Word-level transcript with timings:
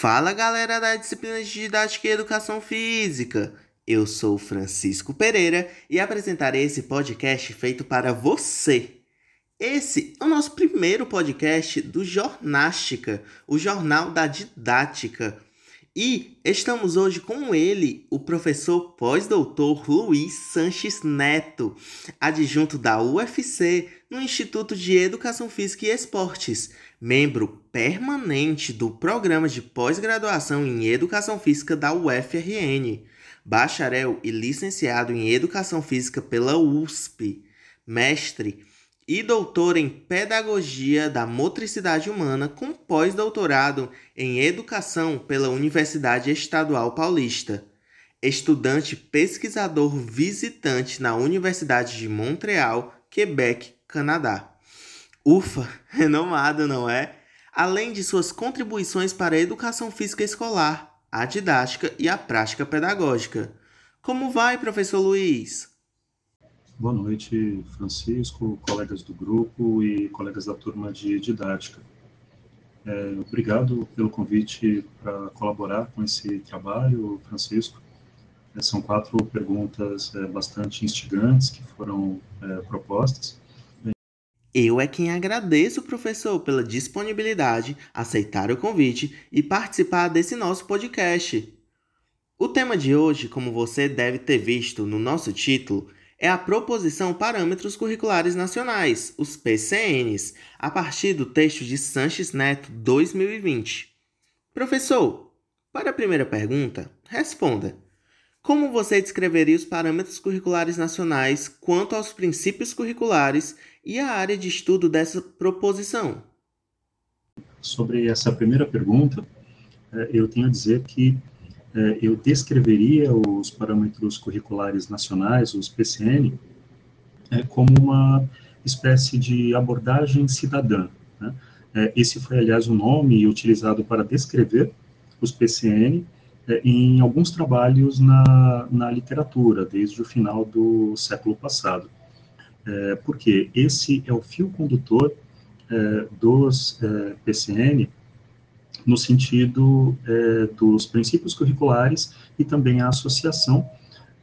Fala 0.00 0.32
galera 0.32 0.78
da 0.78 0.94
disciplina 0.94 1.42
de 1.42 1.52
Didática 1.52 2.06
e 2.06 2.12
Educação 2.12 2.60
Física! 2.60 3.52
Eu 3.84 4.06
sou 4.06 4.38
Francisco 4.38 5.12
Pereira 5.12 5.68
e 5.90 5.98
apresentarei 5.98 6.62
esse 6.62 6.84
podcast 6.84 7.52
feito 7.52 7.82
para 7.82 8.12
você. 8.12 8.92
Esse 9.58 10.14
é 10.20 10.24
o 10.24 10.28
nosso 10.28 10.52
primeiro 10.52 11.04
podcast 11.04 11.82
do 11.82 12.04
Jornástica, 12.04 13.20
o 13.44 13.58
Jornal 13.58 14.12
da 14.12 14.28
Didática. 14.28 15.36
E 15.96 16.38
estamos 16.44 16.96
hoje 16.96 17.18
com 17.18 17.54
ele, 17.54 18.06
o 18.10 18.20
professor 18.20 18.92
pós-doutor 18.92 19.88
Luiz 19.90 20.34
Sanches 20.52 21.02
Neto, 21.02 21.74
adjunto 22.20 22.78
da 22.78 23.02
UFC 23.02 23.88
no 24.08 24.20
Instituto 24.20 24.76
de 24.76 24.96
Educação 24.96 25.48
Física 25.48 25.86
e 25.86 25.90
Esportes, 25.90 26.70
membro 27.00 27.62
permanente 27.72 28.72
do 28.72 28.90
programa 28.90 29.48
de 29.48 29.62
pós-graduação 29.62 30.64
em 30.64 30.86
Educação 30.86 31.40
Física 31.40 31.74
da 31.74 31.92
UFRN, 31.92 33.02
bacharel 33.44 34.20
e 34.22 34.30
licenciado 34.30 35.12
em 35.12 35.30
Educação 35.30 35.82
Física 35.82 36.20
pela 36.20 36.56
USP, 36.56 37.42
mestre 37.86 38.64
e 39.08 39.22
doutor 39.22 39.78
em 39.78 39.88
Pedagogia 39.88 41.08
da 41.08 41.26
Motricidade 41.26 42.10
Humana 42.10 42.46
com 42.46 42.74
pós-doutorado 42.74 43.90
em 44.14 44.40
Educação 44.40 45.18
pela 45.18 45.48
Universidade 45.48 46.30
Estadual 46.30 46.94
Paulista. 46.94 47.64
Estudante 48.20 48.94
pesquisador 48.94 49.96
visitante 49.96 51.00
na 51.00 51.14
Universidade 51.14 51.96
de 51.96 52.06
Montreal, 52.06 52.94
Quebec, 53.08 53.76
Canadá. 53.88 54.52
Ufa, 55.24 55.66
renomado, 55.88 56.68
não 56.68 56.90
é? 56.90 57.14
Além 57.50 57.94
de 57.94 58.04
suas 58.04 58.30
contribuições 58.30 59.14
para 59.14 59.36
a 59.36 59.40
educação 59.40 59.90
física 59.90 60.22
escolar, 60.22 61.00
a 61.10 61.24
didática 61.24 61.94
e 61.98 62.10
a 62.10 62.18
prática 62.18 62.66
pedagógica. 62.66 63.54
Como 64.02 64.30
vai, 64.30 64.58
professor 64.58 65.00
Luiz? 65.00 65.77
Boa 66.80 66.94
noite, 66.94 67.64
Francisco, 67.76 68.56
colegas 68.62 69.02
do 69.02 69.12
grupo 69.12 69.82
e 69.82 70.08
colegas 70.10 70.44
da 70.44 70.54
turma 70.54 70.92
de 70.92 71.18
didática. 71.18 71.80
É, 72.86 73.16
obrigado 73.18 73.88
pelo 73.96 74.08
convite 74.08 74.84
para 75.02 75.28
colaborar 75.30 75.86
com 75.86 76.04
esse 76.04 76.38
trabalho, 76.38 77.20
Francisco. 77.24 77.82
É, 78.54 78.62
são 78.62 78.80
quatro 78.80 79.16
perguntas 79.24 80.14
é, 80.14 80.24
bastante 80.28 80.84
instigantes 80.84 81.50
que 81.50 81.64
foram 81.76 82.20
é, 82.40 82.58
propostas. 82.58 83.36
Eu 84.54 84.80
é 84.80 84.86
quem 84.86 85.10
agradeço, 85.10 85.82
professor, 85.82 86.38
pela 86.38 86.62
disponibilidade, 86.62 87.76
aceitar 87.92 88.52
o 88.52 88.56
convite 88.56 89.16
e 89.32 89.42
participar 89.42 90.06
desse 90.06 90.36
nosso 90.36 90.64
podcast. 90.64 91.52
O 92.38 92.46
tema 92.46 92.76
de 92.76 92.94
hoje, 92.94 93.26
como 93.26 93.50
você 93.50 93.88
deve 93.88 94.20
ter 94.20 94.38
visto 94.38 94.86
no 94.86 95.00
nosso 95.00 95.32
título, 95.32 95.90
é 96.18 96.28
a 96.28 96.36
Proposição 96.36 97.14
Parâmetros 97.14 97.76
Curriculares 97.76 98.34
Nacionais, 98.34 99.14
os 99.16 99.36
PCNs, 99.36 100.34
a 100.58 100.68
partir 100.68 101.14
do 101.14 101.26
texto 101.26 101.64
de 101.64 101.78
Sanches 101.78 102.32
Neto 102.32 102.72
2020. 102.72 103.94
Professor, 104.52 105.32
para 105.72 105.90
a 105.90 105.92
primeira 105.92 106.26
pergunta, 106.26 106.90
responda: 107.08 107.76
Como 108.42 108.72
você 108.72 109.00
descreveria 109.00 109.54
os 109.54 109.64
parâmetros 109.64 110.18
curriculares 110.18 110.76
nacionais 110.76 111.46
quanto 111.46 111.94
aos 111.94 112.12
princípios 112.12 112.74
curriculares 112.74 113.56
e 113.84 114.00
a 114.00 114.08
área 114.08 114.36
de 114.36 114.48
estudo 114.48 114.88
dessa 114.88 115.22
proposição? 115.22 116.24
Sobre 117.60 118.08
essa 118.08 118.32
primeira 118.32 118.66
pergunta, 118.66 119.24
eh, 119.92 120.10
eu 120.12 120.26
tenho 120.26 120.46
a 120.46 120.50
dizer 120.50 120.82
que 120.82 121.16
eu 122.00 122.16
descreveria 122.16 123.12
os 123.12 123.50
parâmetros 123.50 124.16
curriculares 124.16 124.88
nacionais, 124.88 125.54
os 125.54 125.68
PCN, 125.68 126.38
é, 127.30 127.42
como 127.42 127.68
uma 127.80 128.28
espécie 128.64 129.18
de 129.18 129.54
abordagem 129.54 130.26
cidadã. 130.28 130.88
Né? 131.20 131.34
É, 131.74 131.92
esse 131.94 132.20
foi, 132.20 132.38
aliás, 132.38 132.68
o 132.68 132.74
nome 132.74 133.26
utilizado 133.26 133.84
para 133.84 134.02
descrever 134.02 134.72
os 135.20 135.30
PCN 135.30 136.06
em 136.64 136.98
alguns 137.00 137.30
trabalhos 137.30 138.00
na, 138.00 138.66
na 138.70 138.90
literatura, 138.90 139.66
desde 139.66 140.00
o 140.00 140.04
final 140.04 140.46
do 140.46 140.96
século 140.96 141.36
passado. 141.36 141.90
porque 143.04 143.50
esse 143.54 144.02
é 144.06 144.12
o 144.14 144.22
fio 144.22 144.48
condutor 144.48 145.12
dos 146.18 146.80
PCN 147.22 147.90
no 148.86 148.96
sentido 148.96 149.96
é, 150.06 150.46
dos 150.56 150.86
princípios 150.86 151.34
curriculares 151.34 152.14
e 152.38 152.44
também 152.44 152.80
a 152.80 152.88
associação 152.88 153.68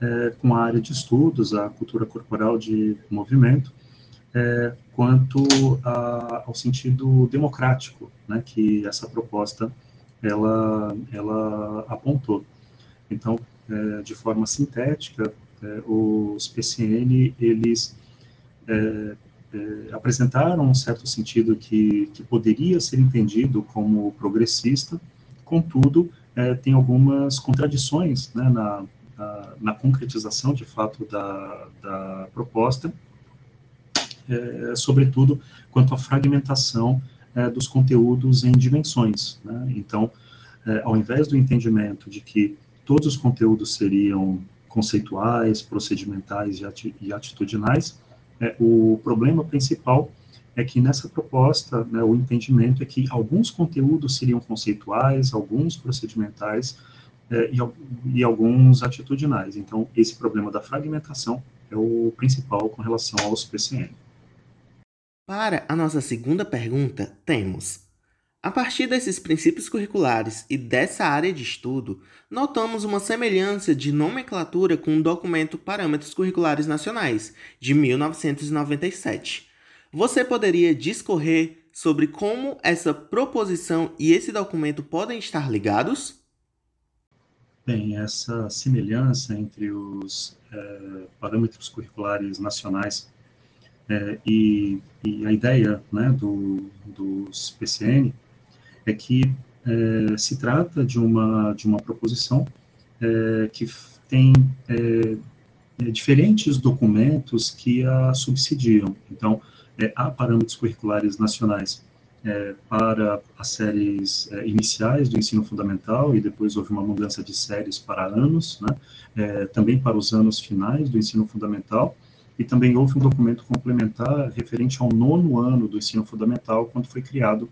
é, 0.02 0.34
com 0.42 0.54
a 0.56 0.64
área 0.64 0.82
de 0.82 0.92
estudos, 0.92 1.54
a 1.54 1.70
cultura 1.70 2.06
corporal 2.06 2.58
de 2.58 2.98
movimento, 3.10 3.72
é, 4.34 4.74
quanto 4.94 5.80
a, 5.84 6.44
ao 6.46 6.54
sentido 6.54 7.28
democrático, 7.28 8.12
né, 8.28 8.42
que 8.46 8.86
essa 8.86 9.08
proposta 9.08 9.72
ela, 10.22 10.96
ela 11.12 11.86
apontou. 11.88 12.44
Então, 13.10 13.40
é, 13.70 14.02
de 14.02 14.16
forma 14.16 14.46
sintética, 14.46 15.32
é, 15.64 15.82
os 15.88 16.48
PCN, 16.48 17.34
eles 17.40 17.96
é, 19.56 19.94
apresentaram 19.94 20.70
um 20.70 20.74
certo 20.74 21.08
sentido 21.08 21.56
que, 21.56 22.08
que 22.14 22.24
poderia 22.24 22.80
ser 22.80 23.00
entendido 23.00 23.64
como 23.64 24.12
progressista, 24.14 25.00
contudo, 25.44 26.10
é, 26.36 26.54
tem 26.54 26.74
algumas 26.74 27.40
contradições 27.40 28.34
né, 28.34 28.50
na, 28.50 28.84
na, 29.18 29.54
na, 29.62 29.74
concretização, 29.74 30.54
de 30.54 30.66
fato, 30.66 31.06
da, 31.06 31.68
da 31.82 32.28
proposta, 32.34 32.94
é, 34.28 34.76
sobretudo 34.76 35.40
quanto 35.72 35.94
à 35.94 35.98
fragmentação 35.98 37.02
é, 37.34 37.50
dos 37.50 37.68
conteúdos 37.68 38.44
em 38.44 38.52
dimensões. 38.52 39.40
Né? 39.46 39.74
Então, 39.78 40.12
é, 40.66 40.82
ao 40.84 40.98
invés 40.98 41.28
do 41.28 41.38
entendimento 41.38 42.10
de 42.10 42.20
que 42.20 42.58
todos 42.84 43.08
os 43.08 43.18
conteúdos 43.18 43.76
seriam 43.76 44.42
conceituais, 44.68 45.62
procedimentais 45.62 46.60
e 47.00 47.14
atitudinais, 47.14 47.98
é, 48.40 48.56
o 48.60 49.00
problema 49.04 49.44
principal 49.44 50.12
é 50.56 50.64
que 50.64 50.80
nessa 50.80 51.10
proposta, 51.10 51.84
né, 51.86 52.02
o 52.02 52.16
entendimento 52.16 52.82
é 52.82 52.86
que 52.86 53.06
alguns 53.10 53.52
conteúdos 53.52 54.18
seriam 54.18 54.40
conceituais, 54.40 55.34
alguns 55.34 55.76
procedimentais 55.76 56.78
é, 57.30 57.52
e, 57.52 57.58
e, 58.18 58.24
alguns 58.24 58.84
atitudinais. 58.84 59.58
Então, 59.58 59.88
esse 59.96 60.16
problema 60.16 60.52
da 60.52 60.62
fragmentação 60.62 61.44
é 61.70 61.76
o 61.76 62.14
principal 62.16 62.70
com 62.70 62.82
relação 62.82 63.20
aos 63.26 63.44
PCN. 63.44 63.90
Para 65.28 65.66
a 65.68 65.76
nossa 65.76 66.02
segunda 66.02 66.46
pergunta, 66.46 67.12
temos 67.26 67.85
a 68.46 68.52
partir 68.52 68.86
desses 68.86 69.18
princípios 69.18 69.68
curriculares 69.68 70.46
e 70.48 70.56
dessa 70.56 71.04
área 71.04 71.34
de 71.34 71.42
estudo, 71.42 72.04
notamos 72.30 72.84
uma 72.84 73.00
semelhança 73.00 73.74
de 73.74 73.92
nomenclatura 73.92 74.78
com 74.78 74.96
o 74.96 75.02
documento 75.02 75.58
Parâmetros 75.58 76.14
Curriculares 76.14 76.68
Nacionais, 76.68 77.34
de 77.60 77.74
1997. 77.74 79.48
Você 79.92 80.24
poderia 80.24 80.76
discorrer 80.76 81.66
sobre 81.74 82.06
como 82.06 82.60
essa 82.62 82.94
proposição 82.94 83.92
e 83.98 84.14
esse 84.14 84.32
documento 84.32 84.84
podem 84.84 85.18
estar 85.18 85.50
ligados? 85.50 86.24
Bem, 87.66 87.98
essa 87.98 88.48
semelhança 88.52 89.34
entre 89.34 89.72
os 89.72 90.38
é, 90.52 91.08
parâmetros 91.20 91.68
curriculares 91.68 92.38
nacionais 92.38 93.12
é, 93.90 94.20
e, 94.24 94.80
e, 95.04 95.26
a 95.26 95.32
ideia 95.32 95.84
né, 95.92 96.12
do, 96.12 96.70
dos 96.86 97.50
PCN 97.50 98.14
é 98.86 98.94
que 98.94 99.34
é, 99.66 100.18
se 100.18 100.38
trata 100.38 100.86
de 100.86 101.00
uma, 101.00 101.54
de 101.54 101.66
uma 101.66 101.78
proposição 101.78 102.46
é, 103.02 103.50
que 103.52 103.68
tem 104.08 104.34
é, 104.70 105.18
é 105.80 105.92
diferentes 105.92 106.58
documentos 106.58 107.50
que 107.50 107.84
a 107.84 108.14
subsidiam. 108.14 108.96
Então, 109.12 109.42
é, 109.78 109.92
há 109.96 110.10
parâmetros 110.12 110.56
curriculares 110.56 111.18
nacionais 111.18 111.84
para 112.68 113.22
as 113.38 113.50
séries 113.50 114.28
iniciais 114.48 115.08
do 115.08 115.20
ensino 115.20 115.44
fundamental 115.44 116.16
e 116.16 116.20
depois 116.20 116.58
houve 116.58 116.72
uma 116.72 116.82
mudança 116.82 117.24
de 117.24 117.36
séries 117.36 117.78
para 117.78 118.08
anos, 118.08 118.60
né, 118.62 119.46
também 119.54 119.78
para 119.78 119.96
os 119.96 120.12
anos 120.12 120.40
finais 120.40 120.90
do 120.90 120.98
ensino 120.98 121.28
fundamental, 121.28 121.96
e 122.40 122.44
também 122.44 122.76
houve 122.76 122.98
um 122.98 123.02
documento 123.02 123.46
complementar 123.46 124.32
referente 124.32 124.82
ao 124.82 124.90
nono 124.90 125.40
ano 125.40 125.68
do 125.68 125.78
ensino 125.78 126.04
fundamental, 126.04 126.66
quando 126.66 126.88
foi 126.88 127.04
criado 127.04 127.48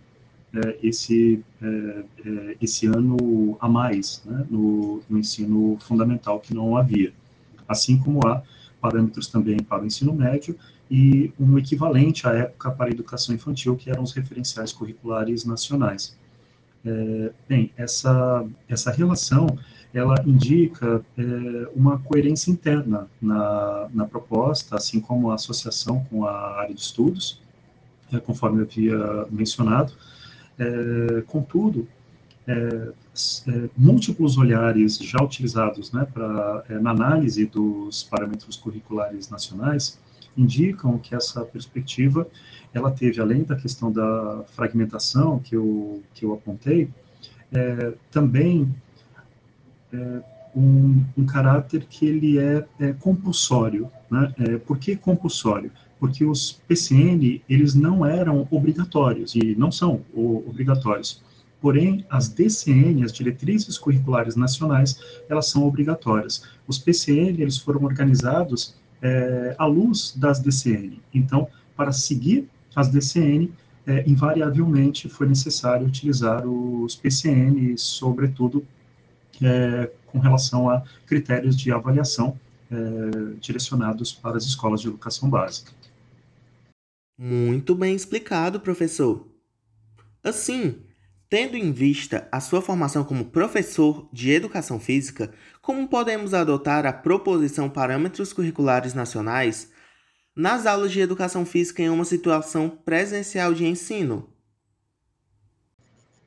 esse, 0.81 1.44
é, 1.61 2.03
é, 2.25 2.57
esse 2.61 2.85
ano 2.85 3.57
a 3.59 3.67
mais 3.67 4.21
né, 4.25 4.45
no, 4.50 5.01
no, 5.09 5.17
ensino 5.17 5.77
fundamental, 5.81 6.39
que 6.39 6.53
não 6.53 6.77
havia. 6.77 7.11
Assim 7.67 7.97
como 7.97 8.19
há 8.27 8.44
parâmetros 8.79 9.27
também 9.27 9.57
para 9.57 9.81
o 9.81 9.85
ensino 9.85 10.13
médio 10.13 10.55
e 10.91 11.31
um 11.39 11.57
equivalente 11.57 12.27
à 12.27 12.33
época 12.33 12.69
para 12.71 12.88
a 12.88 12.91
educação 12.91 13.33
infantil, 13.33 13.75
que 13.75 13.89
eram 13.89 14.03
os 14.03 14.13
referenciais 14.13 14.71
curriculares 14.71 15.45
nacionais. 15.45 16.15
É, 16.85 17.31
bem, 17.47 17.71
essa, 17.77 18.45
essa 18.67 18.91
relação, 18.91 19.47
ela 19.94 20.15
indica 20.25 21.03
é, 21.17 21.23
uma 21.73 21.97
coerência 22.00 22.51
interna 22.51 23.07
na, 23.21 23.88
na 23.94 24.05
proposta, 24.05 24.75
assim 24.75 25.00
como 25.00 25.31
a 25.31 25.35
associação 25.35 26.03
com 26.09 26.25
a 26.25 26.59
área 26.59 26.75
de 26.75 26.81
estudos, 26.81 27.41
é, 28.11 28.19
conforme 28.19 28.59
eu 28.59 28.65
havia 28.65 29.25
mencionado. 29.31 29.94
É, 30.59 31.21
contudo, 31.21 31.88
é, 32.47 32.53
é, 32.53 33.69
múltiplos 33.77 34.38
olhares 34.38 34.97
já 34.97 35.21
utilizados 35.23 35.91
né, 35.91 36.05
pra, 36.11 36.63
na 36.81 36.91
análise 36.91 37.45
dos 37.45 38.03
parâmetros 38.03 38.57
curriculares 38.57 39.29
nacionais 39.29 40.00
indicam 40.35 40.97
que 40.97 41.15
essa 41.15 41.45
perspectiva 41.45 42.27
ela 42.73 42.91
teve, 42.91 43.21
além 43.21 43.44
da 43.44 43.55
questão 43.55 43.91
da 43.91 44.44
fragmentação 44.47 45.39
que 45.39 45.55
eu, 45.55 46.01
que 46.13 46.25
eu 46.25 46.33
apontei, 46.33 46.89
é, 47.51 47.94
também 48.11 48.73
é, 49.94 50.21
um, 50.55 51.03
um, 51.15 51.25
caráter 51.25 51.85
que 51.85 52.05
ele 52.05 52.39
é, 52.39 52.65
é 52.79 52.94
compulsório. 52.94 53.89
Né? 54.09 54.33
Por 54.65 54.77
que 54.79 54.95
compulsório? 54.95 55.71
Porque 56.03 56.25
os 56.25 56.59
PCN, 56.67 57.41
eles 57.47 57.73
não 57.73 58.05
eram 58.05 58.45
obrigatórios, 58.51 59.35
e 59.35 59.55
não 59.55 59.71
são 59.71 60.01
obrigatórios. 60.13 61.23
Porém, 61.61 62.05
as 62.09 62.27
DCN, 62.27 63.05
as 63.05 63.13
Diretrizes 63.13 63.77
Curriculares 63.77 64.35
Nacionais, 64.35 65.00
elas 65.29 65.47
são 65.47 65.65
obrigatórias. 65.65 66.44
Os 66.67 66.77
PCN, 66.77 67.41
eles 67.41 67.57
foram 67.57 67.85
organizados 67.85 68.75
é, 69.01 69.55
à 69.57 69.65
luz 69.65 70.13
das 70.17 70.41
DCN. 70.41 71.00
Então, 71.13 71.47
para 71.73 71.94
seguir 71.94 72.50
as 72.75 72.89
DCN, 72.89 73.50
é, 73.88 74.03
invariavelmente 74.05 75.07
foi 75.07 75.25
necessário 75.25 75.88
utilizar 75.88 76.45
os 76.45 76.97
PCN, 76.97 77.77
sobretudo 77.77 78.65
é, 79.41 79.89
com 80.07 80.19
relação 80.19 80.69
a 80.69 80.83
critérios 81.07 81.55
de 81.55 81.71
avaliação 81.71 82.38
é, 82.69 82.75
direcionados 83.39 84.11
para 84.11 84.35
as 84.35 84.44
escolas 84.44 84.81
de 84.81 84.89
educação 84.89 85.29
básica. 85.29 85.71
Muito 87.18 87.75
bem 87.75 87.95
explicado, 87.95 88.60
professor. 88.60 89.27
Assim, 90.24 90.83
Tendo 91.33 91.57
em 91.57 91.71
vista 91.71 92.27
a 92.31 92.39
sua 92.39 92.62
formação 92.62 93.04
como 93.04 93.25
professor 93.25 94.07
de 94.13 94.30
educação 94.30 94.80
física, 94.80 95.33
como 95.63 95.88
podemos 95.88 96.31
adotar 96.31 96.86
a 96.86 96.94
proposição 96.94 97.68
Parâmetros 97.68 98.31
Curriculares 98.31 98.94
Nacionais 98.94 99.71
nas 100.36 100.68
aulas 100.68 100.92
de 100.92 101.00
educação 101.00 101.44
física 101.44 101.81
em 101.81 101.89
uma 101.89 102.06
situação 102.06 102.69
presencial 102.69 103.51
de 103.51 103.65
ensino? 103.65 104.30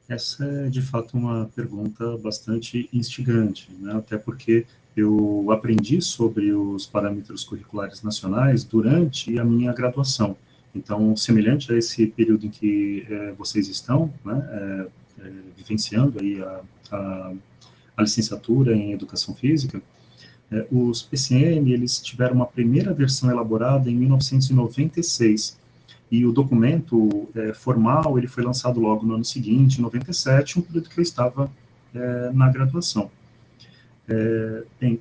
Essa 0.09 0.45
é 0.45 0.69
de 0.69 0.83
fato 0.83 1.17
uma 1.17 1.49
pergunta 1.55 2.19
bastante 2.19 2.91
instigante, 2.93 3.71
né? 3.79 3.95
até 3.95 4.19
porque 4.19 4.67
eu 4.97 5.53
aprendi 5.53 6.03
sobre 6.03 6.53
os 6.53 6.85
parâmetros 6.85 7.45
curriculares 7.45 8.03
nacionais 8.03 8.65
durante 8.65 9.39
a 9.39 9.45
minha 9.45 9.73
graduação. 9.73 10.37
Então, 10.77 11.17
semelhante 11.17 11.73
a 11.73 11.77
esse 11.77 12.07
período 12.07 12.47
em 12.47 12.51
que 12.51 13.07
é, 13.09 13.33
vocês 13.33 13.69
estão, 13.69 14.13
né, 14.25 14.49
é, 15.21 15.25
é, 15.27 15.33
vivenciando 15.57 16.21
aí 16.21 16.43
a, 16.43 16.61
a, 16.93 17.33
a, 17.97 18.03
licenciatura 18.03 18.75
em 18.75 18.93
Educação 18.93 19.35
Física, 19.35 19.81
os 20.71 21.03
PCM, 21.03 21.73
eles 21.73 21.99
tiveram 21.99 22.37
uma 22.37 22.47
primeira 22.47 22.95
versão 22.95 23.29
elaborada 23.29 23.91
em 23.91 23.97
1996, 23.97 25.59
e 26.09 26.25
o 26.25 26.31
documento 26.31 27.29
formal, 27.57 28.17
ele 28.17 28.29
foi 28.29 28.45
lançado 28.45 28.79
logo 28.79 29.05
no 29.05 29.15
ano 29.15 29.25
seguinte, 29.25 29.81
em 29.81 29.83
97, 29.83 30.61
um 30.61 30.63
período 30.63 30.89
que 30.89 31.01
eu 31.01 31.03
estava 31.03 31.51
na 32.33 32.49
graduação. 32.49 33.11
bem, 34.81 35.01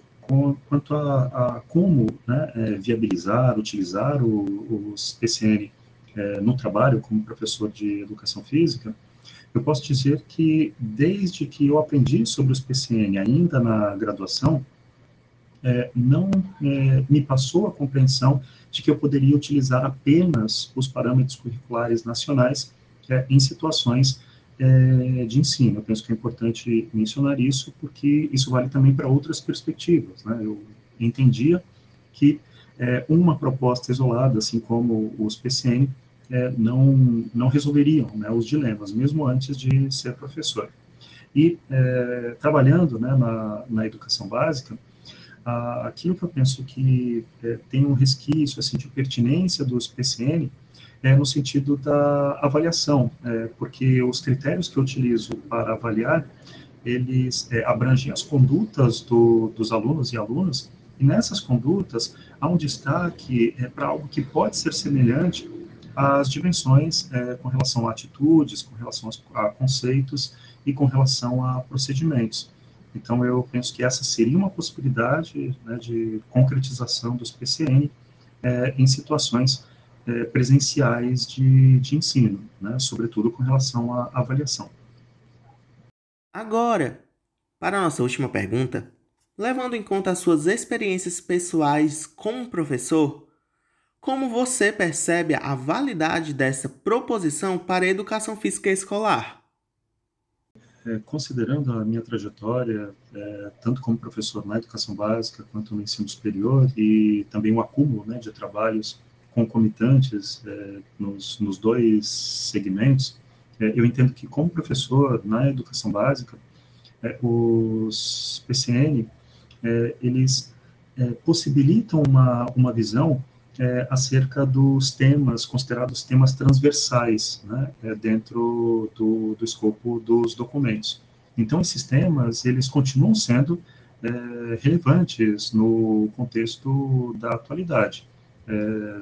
quanto 0.69 0.95
a, 0.95 1.25
a 1.25 1.61
como 1.61 2.07
né, 2.27 2.51
é, 2.55 2.71
viabilizar, 2.75 3.57
utilizar 3.57 4.23
o, 4.23 4.91
os 4.93 5.13
PCN 5.13 5.71
é, 6.15 6.41
no 6.41 6.55
trabalho 6.55 7.01
como 7.01 7.23
professor 7.23 7.69
de 7.69 8.01
educação 8.01 8.43
física, 8.43 8.95
eu 9.53 9.61
posso 9.61 9.83
dizer 9.85 10.23
que 10.27 10.73
desde 10.77 11.45
que 11.45 11.67
eu 11.67 11.79
aprendi 11.79 12.25
sobre 12.25 12.51
os 12.51 12.59
PCN 12.59 13.17
ainda 13.17 13.59
na 13.59 13.95
graduação, 13.95 14.65
é, 15.63 15.89
não 15.95 16.29
é, 16.61 17.03
me 17.09 17.21
passou 17.21 17.67
a 17.67 17.71
compreensão 17.71 18.41
de 18.69 18.83
que 18.83 18.91
eu 18.91 18.97
poderia 18.97 19.35
utilizar 19.35 19.83
apenas 19.85 20.71
os 20.75 20.87
parâmetros 20.87 21.37
curriculares 21.37 22.03
nacionais 22.03 22.73
é, 23.09 23.25
em 23.29 23.39
situações 23.39 24.19
é, 24.59 25.25
de 25.25 25.39
ensino. 25.39 25.79
Eu 25.79 25.81
penso 25.81 26.03
que 26.03 26.11
é 26.11 26.15
importante 26.15 26.87
mencionar 26.93 27.39
isso, 27.39 27.73
porque 27.79 28.29
isso 28.31 28.51
vale 28.51 28.69
também 28.69 28.93
para 28.93 29.07
outras 29.07 29.39
perspectivas. 29.39 30.23
Né? 30.23 30.39
Eu 30.41 30.61
entendia 30.99 31.61
que 32.13 32.39
é, 32.79 33.05
uma 33.09 33.37
proposta 33.37 33.91
isolada, 33.91 34.39
assim 34.39 34.59
como 34.59 35.13
os 35.17 35.35
PCN, 35.35 35.89
é, 36.29 36.51
não, 36.57 37.25
não 37.33 37.47
resolveriam 37.47 38.09
né, 38.15 38.29
os 38.31 38.45
dilemas, 38.45 38.91
mesmo 38.91 39.27
antes 39.27 39.55
de 39.55 39.93
ser 39.93 40.13
professor. 40.13 40.69
E 41.35 41.57
trabalhando 42.39 42.97
né, 42.97 43.13
na, 43.13 43.65
na 43.69 43.85
educação 43.85 44.25
básica, 44.25 44.77
a, 45.45 45.87
aquilo 45.87 46.15
que 46.15 46.23
eu 46.23 46.29
penso 46.29 46.63
que 46.63 47.23
é, 47.43 47.59
tem 47.69 47.85
um 47.85 47.93
resquício 47.93 48.59
assim, 48.59 48.77
de 48.77 48.87
pertinência 48.87 49.63
dos 49.63 49.87
PCN 49.87 50.51
é, 51.03 51.15
no 51.15 51.25
sentido 51.25 51.77
da 51.77 52.39
avaliação, 52.41 53.11
é, 53.23 53.47
porque 53.59 54.01
os 54.01 54.19
critérios 54.19 54.67
que 54.67 54.77
eu 54.77 54.83
utilizo 54.83 55.35
para 55.47 55.73
avaliar, 55.73 56.27
eles 56.83 57.47
é, 57.51 57.63
abrangem 57.63 58.11
as 58.11 58.23
condutas 58.23 59.01
do, 59.01 59.53
dos 59.55 59.71
alunos 59.71 60.13
e 60.13 60.17
alunas, 60.17 60.71
e 60.99 61.03
nessas 61.03 61.39
condutas 61.39 62.15
há 62.41 62.47
um 62.47 62.57
destaque 62.57 63.53
é, 63.59 63.67
para 63.67 63.87
algo 63.87 64.07
que 64.07 64.21
pode 64.21 64.57
ser 64.57 64.73
semelhante 64.73 65.49
às 65.95 66.29
dimensões 66.29 67.09
é, 67.11 67.35
com 67.35 67.49
relação 67.49 67.87
a 67.87 67.91
atitudes, 67.91 68.63
com 68.63 68.75
relação 68.75 69.09
a 69.33 69.49
conceitos 69.49 70.33
e 70.65 70.73
com 70.73 70.85
relação 70.85 71.45
a 71.45 71.59
procedimentos. 71.61 72.49
Então, 72.95 73.23
eu 73.25 73.43
penso 73.51 73.73
que 73.73 73.83
essa 73.83 74.03
seria 74.03 74.37
uma 74.37 74.49
possibilidade 74.49 75.55
né, 75.65 75.77
de 75.77 76.21
concretização 76.29 77.15
dos 77.15 77.29
PCN 77.29 77.91
é, 78.41 78.73
em 78.77 78.87
situações 78.87 79.65
é, 80.07 80.23
presenciais 80.23 81.27
de, 81.27 81.79
de 81.79 81.97
ensino, 81.97 82.39
né, 82.61 82.79
sobretudo 82.79 83.31
com 83.31 83.43
relação 83.43 83.93
à 83.93 84.09
avaliação. 84.13 84.69
Agora, 86.33 87.03
para 87.59 87.77
a 87.77 87.81
nossa 87.81 88.03
última 88.03 88.29
pergunta, 88.29 88.91
levando 89.37 89.75
em 89.75 89.83
conta 89.83 90.11
as 90.11 90.19
suas 90.19 90.45
experiências 90.45 91.19
pessoais 91.19 92.05
como 92.05 92.49
professor, 92.49 93.27
como 93.99 94.29
você 94.29 94.71
percebe 94.71 95.33
a 95.33 95.55
validade 95.55 96.33
dessa 96.33 96.69
proposição 96.69 97.57
para 97.57 97.85
a 97.85 97.87
educação 97.87 98.37
física 98.37 98.69
escolar? 98.69 99.44
É, 100.85 100.99
considerando 101.03 101.73
a 101.73 101.83
minha 101.83 102.01
trajetória, 102.01 102.91
é, 103.13 103.51
tanto 103.59 103.81
como 103.81 103.97
professor 103.97 104.45
na 104.45 104.57
educação 104.57 104.93
básica 104.93 105.43
quanto 105.51 105.73
no 105.73 105.81
ensino 105.81 106.07
superior, 106.07 106.71
e 106.77 107.25
também 107.31 107.51
o 107.51 107.59
acúmulo 107.59 108.05
né, 108.05 108.19
de 108.19 108.31
trabalhos 108.31 108.99
concomitantes 109.33 110.43
é, 110.45 110.77
nos, 110.99 111.39
nos, 111.39 111.57
dois 111.57 112.07
segmentos, 112.07 113.17
é, 113.59 113.73
eu 113.75 113.83
entendo 113.83 114.13
que, 114.13 114.27
como 114.27 114.47
professor 114.47 115.21
na 115.25 115.49
educação 115.49 115.91
básica, 115.91 116.37
é, 117.01 117.17
os 117.19 118.43
PCN, 118.47 119.07
é, 119.63 119.95
eles 120.01 120.53
possibilitam 121.25 122.01
uma, 122.07 122.45
uma 122.55 122.71
visão 122.71 123.21
é, 123.59 123.87
acerca 123.89 124.45
dos 124.45 124.91
temas 124.91 125.45
considerados 125.45 126.03
temas 126.03 126.33
transversais 126.33 127.43
né, 127.45 127.71
dentro 128.01 128.91
do, 128.95 129.35
do 129.37 129.45
escopo 129.45 129.99
dos 129.99 130.35
documentos. 130.35 131.01
Então, 131.37 131.61
esses 131.61 131.83
temas, 131.83 132.45
eles 132.45 132.67
continuam 132.67 133.13
sendo 133.13 133.61
relevantes 134.61 135.51
no 135.51 136.09
contexto 136.15 137.15
da 137.19 137.31
atualidade. 137.31 138.07
É, 138.47 139.01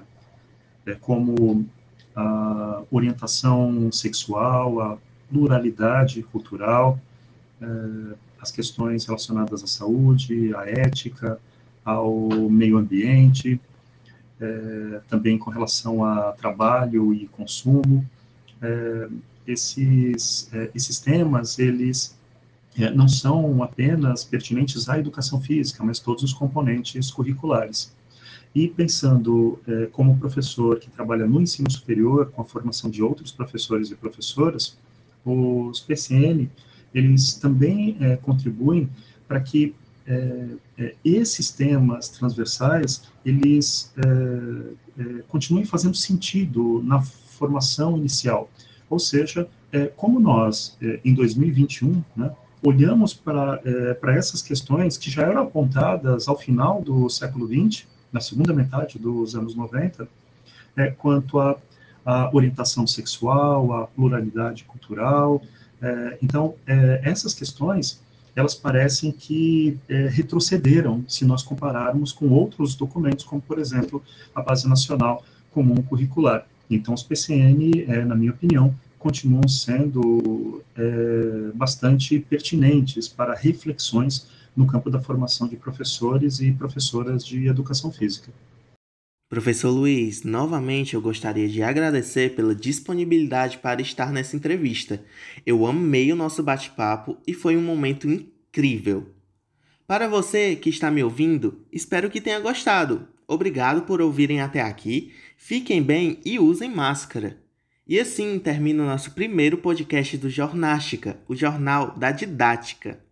é, 0.86 0.96
como 0.96 1.66
a 2.16 2.84
orientação 2.92 3.92
sexual, 3.92 4.80
a 4.82 4.98
pluralidade 5.30 6.22
cultural, 6.24 7.00
é, 7.62 7.66
as 8.42 8.52
questões 8.52 9.06
relacionadas 9.06 9.64
à 9.64 9.68
saúde, 9.68 10.54
à 10.56 10.70
ética, 10.70 11.40
ao 11.84 12.30
meio 12.50 12.78
ambiente, 12.78 13.60
é, 14.44 15.02
também 15.08 15.38
com 15.38 15.50
relação 15.50 16.04
a 16.04 16.34
trabalho 16.34 17.14
e 17.14 17.28
consumo. 17.28 18.06
É, 18.62 19.08
esses, 19.48 20.50
é, 20.54 20.70
esses 20.76 21.00
temas, 21.00 21.58
eles 21.60 22.18
é, 22.78 22.90
não 22.90 23.08
são 23.08 23.64
apenas 23.64 24.24
pertinentes 24.26 24.90
à 24.90 25.00
educação 25.00 25.40
física, 25.40 25.84
mas 25.84 26.00
todos 26.00 26.24
os 26.24 26.34
componentes 26.34 27.10
curriculares. 27.10 27.94
E 28.54 28.68
pensando 28.68 29.60
é, 29.68 29.86
como 29.88 30.18
professor 30.18 30.78
que 30.80 30.90
trabalha 30.90 31.26
no 31.26 31.42
ensino 31.42 31.72
superior, 31.72 32.30
com 32.32 32.42
a 32.42 32.46
formação 32.46 32.90
de 32.90 33.02
outros 33.02 33.32
professores 33.32 33.92
e 33.92 33.96
professoras, 33.96 34.78
os 35.26 35.80
PCN, 35.80 36.50
eles 36.94 37.36
também 37.36 37.98
contribuem 38.22 38.90
para 39.26 39.40
que 39.40 39.74
é, 40.08 40.48
é, 40.78 40.96
esses 41.04 41.50
temas 41.52 42.10
transversais, 42.10 43.04
eles 43.26 43.94
é, 43.98 45.02
é, 45.02 45.22
continuem 45.28 45.66
fazendo 45.66 45.96
sentido 45.96 46.82
na 46.84 47.02
formação 47.02 47.98
inicial. 47.98 48.50
Ou 48.90 49.00
seja, 49.00 49.48
é, 49.72 49.88
como 49.88 50.20
nós, 50.20 50.78
em 51.04 51.14
2021, 51.14 52.04
né, 52.16 52.32
olhamos 52.62 53.14
para, 53.14 53.60
para 54.00 54.16
essas 54.16 54.42
questões 54.42 54.98
que 54.98 55.10
já 55.10 55.24
eram 55.24 55.42
apontadas 55.42 56.28
ao 56.28 56.38
final 56.38 56.82
do 56.82 57.10
século 57.10 57.48
XX, 57.48 57.88
na 58.12 58.22
segunda 58.22 58.54
metade 58.54 59.00
dos 59.00 59.36
anos 59.36 59.56
90, 59.56 60.08
quanto 60.98 61.40
a 61.40 61.58
a 62.06 62.30
orientação 62.34 62.86
sexual, 62.86 63.74
a 63.74 63.88
pluralidade 63.88 64.64
cultural. 64.66 65.42
É, 65.82 66.18
então, 66.22 66.56
é, 66.68 67.02
essas 67.04 67.34
questões, 67.34 68.02
elas 68.36 68.56
parecem 68.56 69.12
que 69.12 69.78
é, 69.88 70.08
retrocederam 70.08 71.04
se 71.08 71.26
nós 71.26 71.44
compararmos 71.44 72.12
com 72.12 72.30
outros 72.30 72.76
documentos, 72.76 73.24
como, 73.26 73.42
por 73.42 73.60
exemplo, 73.60 74.02
a 74.34 74.42
Base 74.42 74.68
Nacional 74.68 75.24
Comum 75.52 75.82
Curricular. 75.84 76.48
Então, 76.70 76.94
os 76.94 77.04
PCN, 77.04 77.86
é, 77.88 78.04
na 78.04 78.16
minha 78.16 78.32
opinião, 78.32 78.74
continuam 78.98 79.48
sendo 79.48 80.64
é, 80.76 81.52
bastante 81.54 82.20
pertinentes 82.20 83.08
para 83.08 83.36
reflexões 83.36 84.28
no 84.56 84.66
campo 84.66 84.90
da 84.90 85.00
formação 85.00 85.48
de 85.48 85.58
professores 85.58 86.40
e 86.40 86.52
professoras 86.52 87.26
de 87.26 87.48
educação 87.48 87.92
física. 87.92 88.32
Professor 89.34 89.72
Luiz, 89.72 90.22
novamente 90.22 90.94
eu 90.94 91.02
gostaria 91.02 91.50
de 91.50 91.64
agradecer 91.64 92.36
pela 92.36 92.54
disponibilidade 92.54 93.58
para 93.58 93.82
estar 93.82 94.12
nessa 94.12 94.36
entrevista. 94.36 95.04
Eu 95.44 95.66
amei 95.66 96.14
o 96.14 96.16
nosso 96.16 96.44
bate-papo 96.44 97.18
e 97.26 97.34
foi 97.34 97.58
um 97.58 97.62
momento 97.64 98.08
incrível. 98.08 99.10
Para 99.88 100.08
você 100.08 100.56
que 100.56 100.70
está 100.70 100.92
me 100.92 101.04
ouvindo, 101.04 101.66
espero 101.72 102.12
que 102.12 102.22
tenha 102.22 102.40
gostado. 102.40 103.08
Obrigado 103.28 103.82
por 103.88 104.02
ouvirem 104.02 104.40
até 104.40 104.62
aqui. 104.62 105.12
Fiquem 105.36 105.82
bem 105.82 106.20
e 106.24 106.38
usem 106.38 106.70
máscara. 106.70 107.42
E 107.88 108.00
assim 108.00 108.38
termina 108.38 108.84
o 108.84 108.86
nosso 108.86 109.16
primeiro 109.16 109.58
podcast 109.58 110.16
do 110.16 110.30
Jornástica, 110.30 111.18
o 111.28 111.36
Jornal 111.36 111.98
da 111.98 112.12
Didática. 112.12 113.03